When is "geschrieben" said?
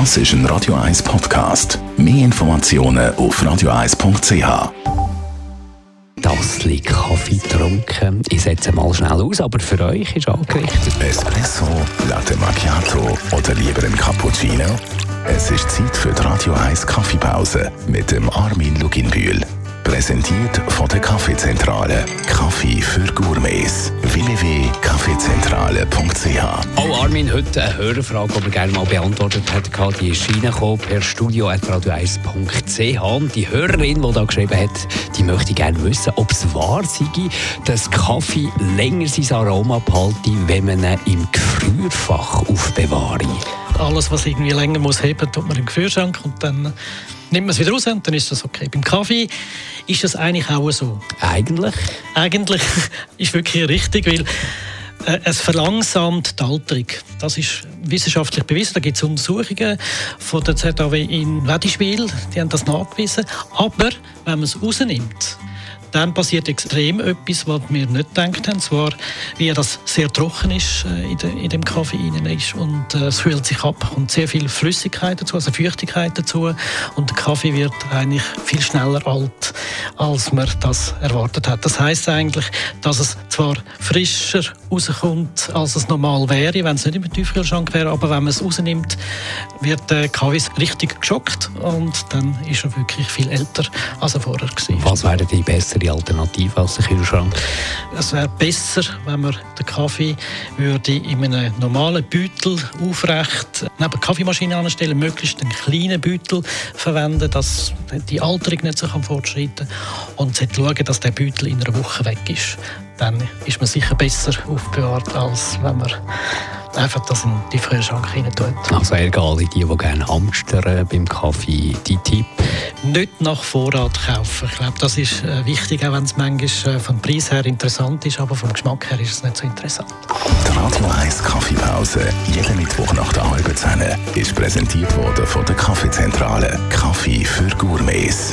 34.24-34.58